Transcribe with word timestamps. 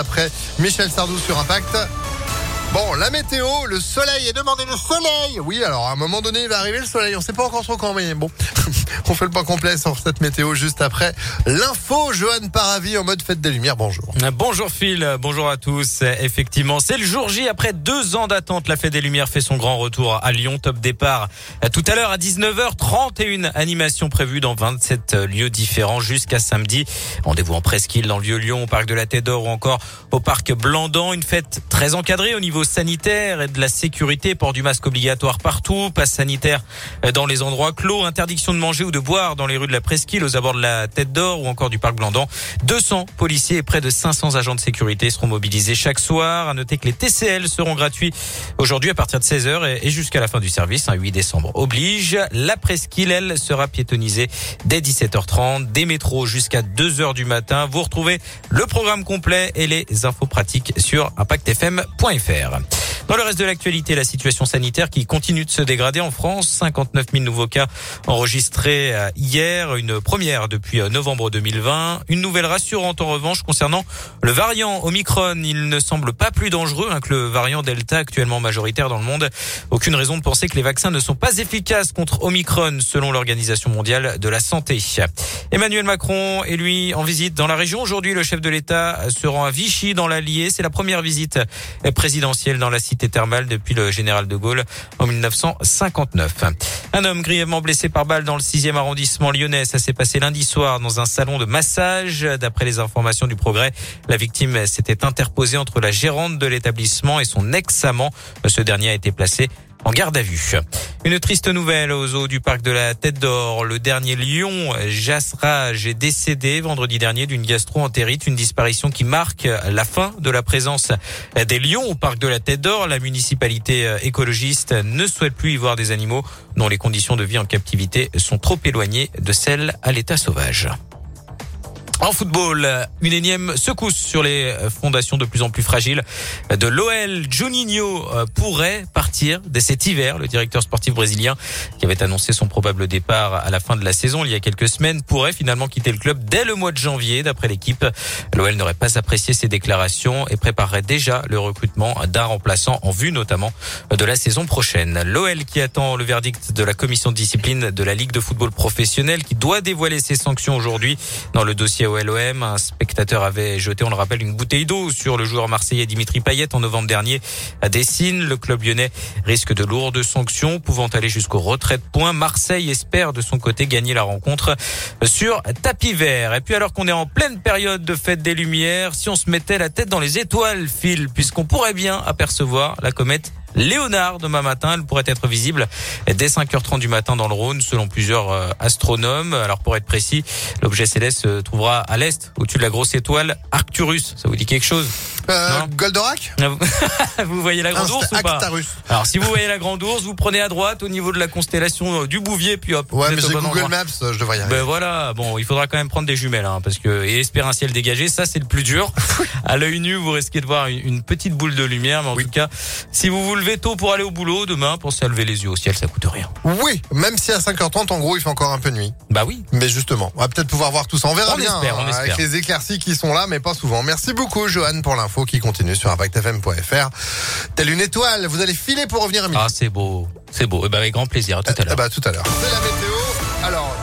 après 0.00 0.30
Michel 0.58 0.90
Sardou 0.90 1.18
sur 1.18 1.38
Impact. 1.38 1.76
Bon, 2.72 2.94
la 2.94 3.10
météo, 3.10 3.48
le 3.66 3.80
soleil 3.80 4.28
est 4.28 4.32
demandé 4.32 4.62
le 4.64 4.76
soleil. 4.76 5.40
Oui, 5.40 5.64
alors 5.64 5.88
à 5.88 5.92
un 5.92 5.96
moment 5.96 6.20
donné, 6.20 6.44
il 6.44 6.48
va 6.48 6.60
arriver 6.60 6.78
le 6.78 6.86
soleil. 6.86 7.16
On 7.16 7.20
sait 7.20 7.32
pas 7.32 7.44
encore 7.44 7.64
trop 7.64 7.76
quand, 7.76 7.94
mais 7.94 8.14
bon, 8.14 8.30
on 9.08 9.14
fait 9.14 9.24
le 9.24 9.32
pas 9.32 9.42
complet 9.42 9.76
sur 9.76 9.98
cette 9.98 10.20
météo 10.20 10.54
juste 10.54 10.80
après 10.80 11.12
l'info. 11.46 12.12
Johan 12.12 12.48
Paravi 12.52 12.96
en 12.96 13.02
mode 13.02 13.22
fête 13.22 13.40
des 13.40 13.50
lumières. 13.50 13.76
Bonjour. 13.76 14.14
Bonjour 14.34 14.70
Phil, 14.70 15.16
bonjour 15.20 15.50
à 15.50 15.56
tous. 15.56 16.02
Effectivement, 16.20 16.78
c'est 16.78 16.96
le 16.96 17.04
jour 17.04 17.28
J 17.28 17.48
après 17.48 17.72
deux 17.72 18.14
ans 18.14 18.28
d'attente. 18.28 18.68
La 18.68 18.76
fête 18.76 18.92
des 18.92 19.00
lumières 19.00 19.28
fait 19.28 19.40
son 19.40 19.56
grand 19.56 19.78
retour 19.78 20.20
à 20.22 20.30
Lyon. 20.30 20.58
Top 20.58 20.78
départ 20.78 21.28
tout 21.72 21.84
à 21.88 21.96
l'heure 21.96 22.12
à 22.12 22.18
19h. 22.18 22.76
31 22.76 23.50
animations 23.56 24.08
prévues 24.10 24.40
dans 24.40 24.54
27 24.54 25.14
lieux 25.14 25.50
différents 25.50 25.98
jusqu'à 25.98 26.38
samedi. 26.38 26.84
Rendez-vous 27.24 27.54
en 27.54 27.62
presqu'île 27.62 28.06
dans 28.06 28.18
le 28.18 28.22
vieux 28.22 28.36
Lyon, 28.36 28.62
au 28.62 28.66
parc 28.68 28.86
de 28.86 28.94
la 28.94 29.06
Tête 29.06 29.24
d'Or 29.24 29.46
ou 29.46 29.48
encore 29.48 29.80
au 30.12 30.20
parc 30.20 30.52
Blandan. 30.52 31.14
Une 31.14 31.24
fête 31.24 31.62
très 31.68 31.96
encadrée 31.96 32.36
au 32.36 32.40
niveau 32.40 32.59
sanitaire 32.64 33.42
et 33.42 33.48
de 33.48 33.60
la 33.60 33.68
sécurité, 33.68 34.34
port 34.34 34.52
du 34.52 34.62
masque 34.62 34.86
obligatoire 34.86 35.38
partout, 35.38 35.90
passe 35.94 36.12
sanitaire 36.12 36.62
dans 37.14 37.26
les 37.26 37.42
endroits 37.42 37.72
clos, 37.72 38.04
interdiction 38.04 38.52
de 38.52 38.58
manger 38.58 38.84
ou 38.84 38.90
de 38.90 38.98
boire 38.98 39.36
dans 39.36 39.46
les 39.46 39.56
rues 39.56 39.66
de 39.66 39.72
la 39.72 39.80
Presqu'île, 39.80 40.24
aux 40.24 40.36
abords 40.36 40.54
de 40.54 40.60
la 40.60 40.88
Tête 40.88 41.12
d'Or 41.12 41.42
ou 41.42 41.46
encore 41.46 41.70
du 41.70 41.78
parc 41.78 41.96
Blandan. 41.96 42.26
200 42.64 43.06
policiers 43.16 43.58
et 43.58 43.62
près 43.62 43.80
de 43.80 43.90
500 43.90 44.34
agents 44.34 44.54
de 44.54 44.60
sécurité 44.60 45.10
seront 45.10 45.26
mobilisés 45.26 45.74
chaque 45.74 45.98
soir. 45.98 46.48
À 46.48 46.54
noter 46.54 46.78
que 46.78 46.86
les 46.86 46.92
TCL 46.92 47.48
seront 47.48 47.74
gratuits 47.74 48.12
aujourd'hui 48.58 48.90
à 48.90 48.94
partir 48.94 49.20
de 49.20 49.24
16h 49.24 49.80
et 49.82 49.90
jusqu'à 49.90 50.20
la 50.20 50.28
fin 50.28 50.40
du 50.40 50.48
service, 50.48 50.88
un 50.88 50.94
8 50.94 51.12
décembre 51.12 51.52
oblige. 51.54 52.18
La 52.32 52.56
Presqu'île, 52.56 53.12
elle, 53.12 53.38
sera 53.38 53.68
piétonnisée 53.68 54.28
dès 54.64 54.80
17h30, 54.80 55.72
des 55.72 55.86
métros 55.86 56.26
jusqu'à 56.26 56.62
2h 56.62 57.14
du 57.14 57.24
matin. 57.24 57.66
Vous 57.70 57.82
retrouvez 57.82 58.18
le 58.48 58.66
programme 58.66 59.04
complet 59.04 59.52
et 59.54 59.66
les 59.66 59.86
infos 60.04 60.26
pratiques 60.26 60.72
sur 60.76 61.12
impactfm.fr. 61.16 62.49
I'm. 62.52 62.79
Dans 63.10 63.16
le 63.16 63.24
reste 63.24 63.40
de 63.40 63.44
l'actualité, 63.44 63.96
la 63.96 64.04
situation 64.04 64.44
sanitaire 64.44 64.88
qui 64.88 65.04
continue 65.04 65.44
de 65.44 65.50
se 65.50 65.62
dégrader 65.62 65.98
en 65.98 66.12
France. 66.12 66.48
59 66.48 67.06
000 67.10 67.24
nouveaux 67.24 67.48
cas 67.48 67.66
enregistrés 68.06 68.94
euh, 68.94 69.10
hier, 69.16 69.74
une 69.74 70.00
première 70.00 70.46
depuis 70.46 70.80
euh, 70.80 70.88
novembre 70.88 71.28
2020. 71.28 72.02
Une 72.08 72.20
nouvelle 72.20 72.46
rassurante 72.46 73.00
en 73.00 73.08
revanche 73.08 73.42
concernant 73.42 73.84
le 74.22 74.30
variant 74.30 74.84
Omicron. 74.84 75.42
Il 75.42 75.68
ne 75.68 75.80
semble 75.80 76.12
pas 76.12 76.30
plus 76.30 76.50
dangereux 76.50 76.88
hein, 76.92 77.00
que 77.00 77.08
le 77.12 77.26
variant 77.26 77.62
Delta 77.62 77.98
actuellement 77.98 78.38
majoritaire 78.38 78.88
dans 78.88 78.98
le 78.98 79.04
monde. 79.04 79.28
Aucune 79.72 79.96
raison 79.96 80.16
de 80.16 80.22
penser 80.22 80.46
que 80.46 80.54
les 80.54 80.62
vaccins 80.62 80.92
ne 80.92 81.00
sont 81.00 81.16
pas 81.16 81.38
efficaces 81.38 81.90
contre 81.90 82.22
Omicron 82.22 82.78
selon 82.78 83.10
l'Organisation 83.10 83.70
mondiale 83.70 84.20
de 84.20 84.28
la 84.28 84.38
santé. 84.38 84.78
Emmanuel 85.50 85.84
Macron 85.84 86.44
est 86.44 86.56
lui 86.56 86.94
en 86.94 87.02
visite 87.02 87.34
dans 87.34 87.48
la 87.48 87.56
région. 87.56 87.82
Aujourd'hui, 87.82 88.14
le 88.14 88.22
chef 88.22 88.40
de 88.40 88.48
l'État 88.48 89.00
se 89.08 89.26
rend 89.26 89.46
à 89.46 89.50
Vichy 89.50 89.94
dans 89.94 90.06
l'Allier. 90.06 90.48
C'est 90.50 90.62
la 90.62 90.70
première 90.70 91.02
visite 91.02 91.40
présidentielle 91.96 92.60
dans 92.60 92.70
la 92.70 92.78
cité 92.78 92.99
thermale 93.08 93.46
depuis 93.46 93.74
le 93.74 93.90
général 93.90 94.26
de 94.26 94.36
Gaulle 94.36 94.64
en 94.98 95.06
1959. 95.06 96.44
Un 96.92 97.04
homme 97.04 97.22
grièvement 97.22 97.60
blessé 97.60 97.88
par 97.88 98.04
balle 98.04 98.24
dans 98.24 98.36
le 98.36 98.42
6e 98.42 98.76
arrondissement 98.76 99.30
lyonnais. 99.30 99.64
Ça 99.64 99.78
s'est 99.78 99.92
passé 99.92 100.20
lundi 100.20 100.44
soir 100.44 100.80
dans 100.80 101.00
un 101.00 101.06
salon 101.06 101.38
de 101.38 101.44
massage. 101.44 102.22
D'après 102.22 102.64
les 102.64 102.78
informations 102.78 103.26
du 103.26 103.36
progrès, 103.36 103.72
la 104.08 104.16
victime 104.16 104.66
s'était 104.66 105.04
interposée 105.04 105.56
entre 105.56 105.80
la 105.80 105.90
gérante 105.90 106.38
de 106.38 106.46
l'établissement 106.46 107.20
et 107.20 107.24
son 107.24 107.52
ex-amant. 107.52 108.10
Ce 108.46 108.60
dernier 108.60 108.90
a 108.90 108.94
été 108.94 109.12
placé 109.12 109.48
en 109.84 109.90
garde 109.90 110.16
à 110.16 110.22
vue. 110.22 110.54
Une 111.04 111.18
triste 111.18 111.48
nouvelle 111.48 111.92
aux 111.92 112.14
eaux 112.14 112.28
du 112.28 112.40
parc 112.40 112.62
de 112.62 112.70
la 112.70 112.94
Tête 112.94 113.18
d'Or. 113.18 113.64
Le 113.64 113.78
dernier 113.78 114.16
lion, 114.16 114.74
Jasrage, 114.86 115.86
est 115.86 115.94
décédé 115.94 116.60
vendredi 116.60 116.98
dernier 116.98 117.26
d'une 117.26 117.42
gastro-entérite, 117.42 118.26
une 118.26 118.36
disparition 118.36 118.90
qui 118.90 119.04
marque 119.04 119.48
la 119.70 119.84
fin 119.84 120.14
de 120.18 120.30
la 120.30 120.42
présence 120.42 120.92
des 121.46 121.58
lions 121.58 121.84
au 121.84 121.94
parc 121.94 122.18
de 122.18 122.28
la 122.28 122.40
Tête 122.40 122.60
d'Or. 122.60 122.88
La 122.88 122.98
municipalité 122.98 123.96
écologiste 124.02 124.72
ne 124.72 125.06
souhaite 125.06 125.34
plus 125.34 125.52
y 125.52 125.56
voir 125.56 125.76
des 125.76 125.90
animaux 125.90 126.24
dont 126.56 126.68
les 126.68 126.78
conditions 126.78 127.16
de 127.16 127.24
vie 127.24 127.38
en 127.38 127.46
captivité 127.46 128.10
sont 128.16 128.38
trop 128.38 128.58
éloignées 128.64 129.10
de 129.18 129.32
celles 129.32 129.74
à 129.82 129.92
l'état 129.92 130.16
sauvage. 130.16 130.68
En 132.02 132.12
football, 132.12 132.66
une 133.02 133.12
énième 133.12 133.58
secousse 133.58 133.94
sur 133.94 134.22
les 134.22 134.54
fondations 134.80 135.18
de 135.18 135.26
plus 135.26 135.42
en 135.42 135.50
plus 135.50 135.62
fragiles 135.62 136.02
de 136.48 136.66
l'OL. 136.66 137.26
Juninho 137.30 138.08
euh, 138.14 138.24
pourrait 138.34 138.86
partir 138.94 139.42
dès 139.46 139.60
cet 139.60 139.84
hiver. 139.84 140.16
Le 140.16 140.26
directeur 140.26 140.62
sportif 140.62 140.94
brésilien, 140.94 141.36
qui 141.78 141.84
avait 141.84 142.02
annoncé 142.02 142.32
son 142.32 142.46
probable 142.46 142.86
départ 142.86 143.34
à 143.34 143.50
la 143.50 143.60
fin 143.60 143.76
de 143.76 143.84
la 143.84 143.92
saison 143.92 144.24
il 144.24 144.30
y 144.30 144.34
a 144.34 144.40
quelques 144.40 144.68
semaines, 144.70 145.02
pourrait 145.02 145.34
finalement 145.34 145.68
quitter 145.68 145.92
le 145.92 145.98
club 145.98 146.24
dès 146.24 146.44
le 146.44 146.54
mois 146.54 146.72
de 146.72 146.78
janvier. 146.78 147.22
D'après 147.22 147.48
l'équipe, 147.48 147.84
l'OL 148.34 148.54
n'aurait 148.54 148.72
pas 148.72 148.96
apprécié 148.96 149.34
ses 149.34 149.48
déclarations 149.48 150.26
et 150.28 150.38
préparerait 150.38 150.82
déjà 150.82 151.22
le 151.28 151.38
recrutement 151.38 151.94
d'un 152.08 152.24
remplaçant 152.24 152.78
en 152.80 152.92
vue 152.92 153.12
notamment 153.12 153.52
de 153.94 154.04
la 154.06 154.16
saison 154.16 154.46
prochaine. 154.46 155.02
L'OL 155.04 155.44
qui 155.44 155.60
attend 155.60 155.96
le 155.96 156.04
verdict 156.04 156.52
de 156.52 156.64
la 156.64 156.72
commission 156.72 157.10
de 157.10 157.16
discipline 157.16 157.70
de 157.70 157.84
la 157.84 157.94
Ligue 157.94 158.12
de 158.12 158.20
football 158.20 158.52
professionnel 158.52 159.22
qui 159.22 159.34
doit 159.34 159.60
dévoiler 159.60 160.00
ses 160.00 160.14
sanctions 160.14 160.56
aujourd'hui 160.56 160.96
dans 161.34 161.44
le 161.44 161.54
dossier 161.54 161.89
Un 161.92 162.56
spectateur 162.56 163.24
avait 163.24 163.58
jeté, 163.58 163.82
on 163.82 163.90
le 163.90 163.96
rappelle, 163.96 164.22
une 164.22 164.34
bouteille 164.34 164.64
d'eau 164.64 164.90
sur 164.90 165.16
le 165.16 165.24
joueur 165.24 165.48
marseillais 165.48 165.86
Dimitri 165.86 166.20
Payet 166.20 166.54
en 166.54 166.60
novembre 166.60 166.86
dernier 166.86 167.20
à 167.62 167.68
Dessine. 167.68 168.22
Le 168.22 168.36
club 168.36 168.62
lyonnais 168.62 168.92
risque 169.24 169.52
de 169.52 169.64
lourdes 169.64 170.00
sanctions 170.04 170.60
pouvant 170.60 170.86
aller 170.86 171.08
jusqu'au 171.08 171.40
retrait 171.40 171.78
de 171.78 171.82
points. 171.82 172.12
Marseille 172.12 172.70
espère 172.70 173.12
de 173.12 173.20
son 173.20 173.38
côté 173.38 173.66
gagner 173.66 173.92
la 173.92 174.02
rencontre 174.02 174.56
sur 175.02 175.42
tapis 175.62 175.92
vert. 175.92 176.32
Et 176.34 176.40
puis 176.40 176.54
alors 176.54 176.72
qu'on 176.72 176.86
est 176.86 176.92
en 176.92 177.06
pleine 177.06 177.40
période 177.40 177.84
de 177.84 177.96
fête 177.96 178.22
des 178.22 178.34
Lumières, 178.34 178.94
si 178.94 179.08
on 179.08 179.16
se 179.16 179.28
mettait 179.28 179.58
la 179.58 179.68
tête 179.68 179.88
dans 179.88 180.00
les 180.00 180.18
étoiles, 180.18 180.68
Phil, 180.68 181.08
puisqu'on 181.08 181.44
pourrait 181.44 181.74
bien 181.74 182.00
apercevoir 182.06 182.76
la 182.82 182.92
comète 182.92 183.32
Léonard 183.54 184.18
demain 184.18 184.42
matin. 184.42 184.72
Elle 184.74 184.84
pourrait 184.84 185.04
être 185.06 185.26
visible 185.28 185.68
dès 186.06 186.26
5h30 186.26 186.78
du 186.78 186.88
matin 186.88 187.16
dans 187.16 187.28
le 187.28 187.34
Rhône, 187.34 187.60
selon 187.60 187.88
plusieurs 187.88 188.30
euh, 188.30 188.50
astronomes. 188.58 189.34
Alors 189.34 189.60
pour 189.60 189.76
être 189.76 189.84
précis, 189.84 190.24
l'objet 190.62 190.86
céleste 190.86 191.20
se 191.20 191.40
trouvera 191.40 191.80
à 191.80 191.96
l'est, 191.96 192.32
au-dessus 192.38 192.58
de 192.58 192.62
la 192.62 192.70
grosse 192.70 192.94
étoile 192.94 193.36
Arcturus. 193.50 194.14
Ça 194.16 194.28
vous 194.28 194.36
dit 194.36 194.46
quelque 194.46 194.66
chose? 194.66 194.88
Euh, 195.30 195.66
Goldorak 195.76 196.32
Vous 197.24 197.42
voyez 197.42 197.62
la 197.62 197.72
grande 197.72 197.90
ours 197.90 198.06
ou 198.12 198.22
pas 198.22 198.40
Alors 198.88 199.06
si 199.06 199.18
vous 199.18 199.26
voyez 199.28 199.46
la 199.46 199.58
grande 199.58 199.82
ours, 199.82 200.02
vous 200.02 200.14
prenez 200.14 200.40
à 200.40 200.48
droite 200.48 200.82
au 200.82 200.88
niveau 200.88 201.12
de 201.12 201.18
la 201.18 201.28
constellation 201.28 202.02
euh, 202.02 202.06
du 202.06 202.20
Bouvier, 202.20 202.56
puis 202.56 202.74
hop. 202.74 202.92
Ouais, 202.92 203.08
mais 203.14 203.20
c'est 203.20 203.32
Google 203.32 203.68
Maps, 203.68 203.84
je 204.00 204.18
devrais 204.18 204.38
y 204.38 204.40
arriver. 204.40 204.56
Ben 204.56 204.64
voilà, 204.64 205.12
bon, 205.14 205.38
il 205.38 205.44
faudra 205.44 205.66
quand 205.66 205.78
même 205.78 205.88
prendre 205.88 206.06
des 206.06 206.16
jumelles, 206.16 206.44
hein, 206.44 206.60
parce 206.62 206.78
que 206.78 207.04
et 207.04 207.20
espérer 207.20 207.48
un 207.48 207.52
ciel 207.52 207.72
dégagé, 207.72 208.08
ça 208.08 208.26
c'est 208.26 208.38
le 208.38 208.44
plus 208.44 208.62
dur. 208.62 208.92
à 209.44 209.56
l'œil 209.56 209.80
nu, 209.80 209.94
vous 209.94 210.12
risquez 210.12 210.40
de 210.40 210.46
voir 210.46 210.66
une, 210.68 211.02
petite 211.02 211.34
boule 211.34 211.54
de 211.54 211.64
lumière, 211.64 212.02
mais 212.02 212.10
en 212.10 212.16
tout 212.16 212.30
cas, 212.30 212.48
si 212.92 213.08
vous 213.08 213.24
vous 213.24 213.34
levez 213.34 213.58
tôt 213.58 213.76
pour 213.76 213.92
aller 213.92 214.04
au 214.04 214.10
boulot 214.10 214.46
demain, 214.46 214.76
pensez 214.78 215.04
à 215.04 215.08
lever 215.08 215.24
les 215.24 215.44
yeux 215.44 215.50
au 215.50 215.56
ciel, 215.56 215.76
ça 215.76 215.86
coûte 215.86 216.04
rien. 216.04 216.28
Oui, 216.44 216.82
même 216.92 217.16
si 217.16 217.32
à 217.32 217.38
5h30, 217.38 217.92
en 217.92 217.98
gros, 217.98 218.16
il 218.16 218.22
fait 218.22 218.28
encore 218.28 218.52
un 218.52 218.58
peu 218.58 218.70
nuit. 218.70 218.92
Bah 219.10 219.24
oui. 219.26 219.44
Mais 219.52 219.68
justement, 219.68 220.12
on 220.16 220.20
va 220.20 220.28
peut-être 220.28 220.48
pouvoir 220.48 220.70
voir 220.70 220.86
tout 220.86 220.98
ça. 220.98 221.08
On 221.08 221.14
verra 221.14 221.36
bien 221.36 221.54
hein, 221.54 221.90
avec 221.92 222.16
les 222.16 222.36
éclaircies 222.36 222.78
qui 222.78 222.94
sont 222.94 223.12
là, 223.12 223.26
mais 223.26 223.40
pas 223.40 223.54
souvent. 223.54 223.82
Merci 223.82 224.12
beaucoup, 224.12 224.48
Johan, 224.48 224.82
pour 224.82 224.96
l'info 224.96 225.19
qui 225.24 225.38
continue 225.38 225.76
sur 225.76 225.90
impactfm.fr. 225.90 226.90
Telle 227.54 227.70
une 227.70 227.80
étoile, 227.80 228.26
vous 228.26 228.40
allez 228.40 228.54
filer 228.54 228.86
pour 228.86 229.02
revenir 229.02 229.24
à 229.24 229.28
midi. 229.28 229.40
Ah, 229.42 229.48
c'est 229.52 229.68
beau. 229.68 230.08
C'est 230.30 230.46
beau. 230.46 230.62
Et 230.62 230.66
eh 230.66 230.68
ben, 230.68 230.78
avec 230.78 230.92
grand 230.92 231.06
plaisir. 231.06 231.38
À 231.38 231.42
tout 231.42 231.50
à 231.50 231.54
eh 231.58 231.64
l'heure. 231.64 231.76
bah, 231.76 231.88
tout 231.88 232.00
à 232.04 232.12
l'heure. 232.12 232.24
C'est 232.40 232.50
la 232.50 232.60
météo. 232.60 232.94
Alors, 233.44 233.76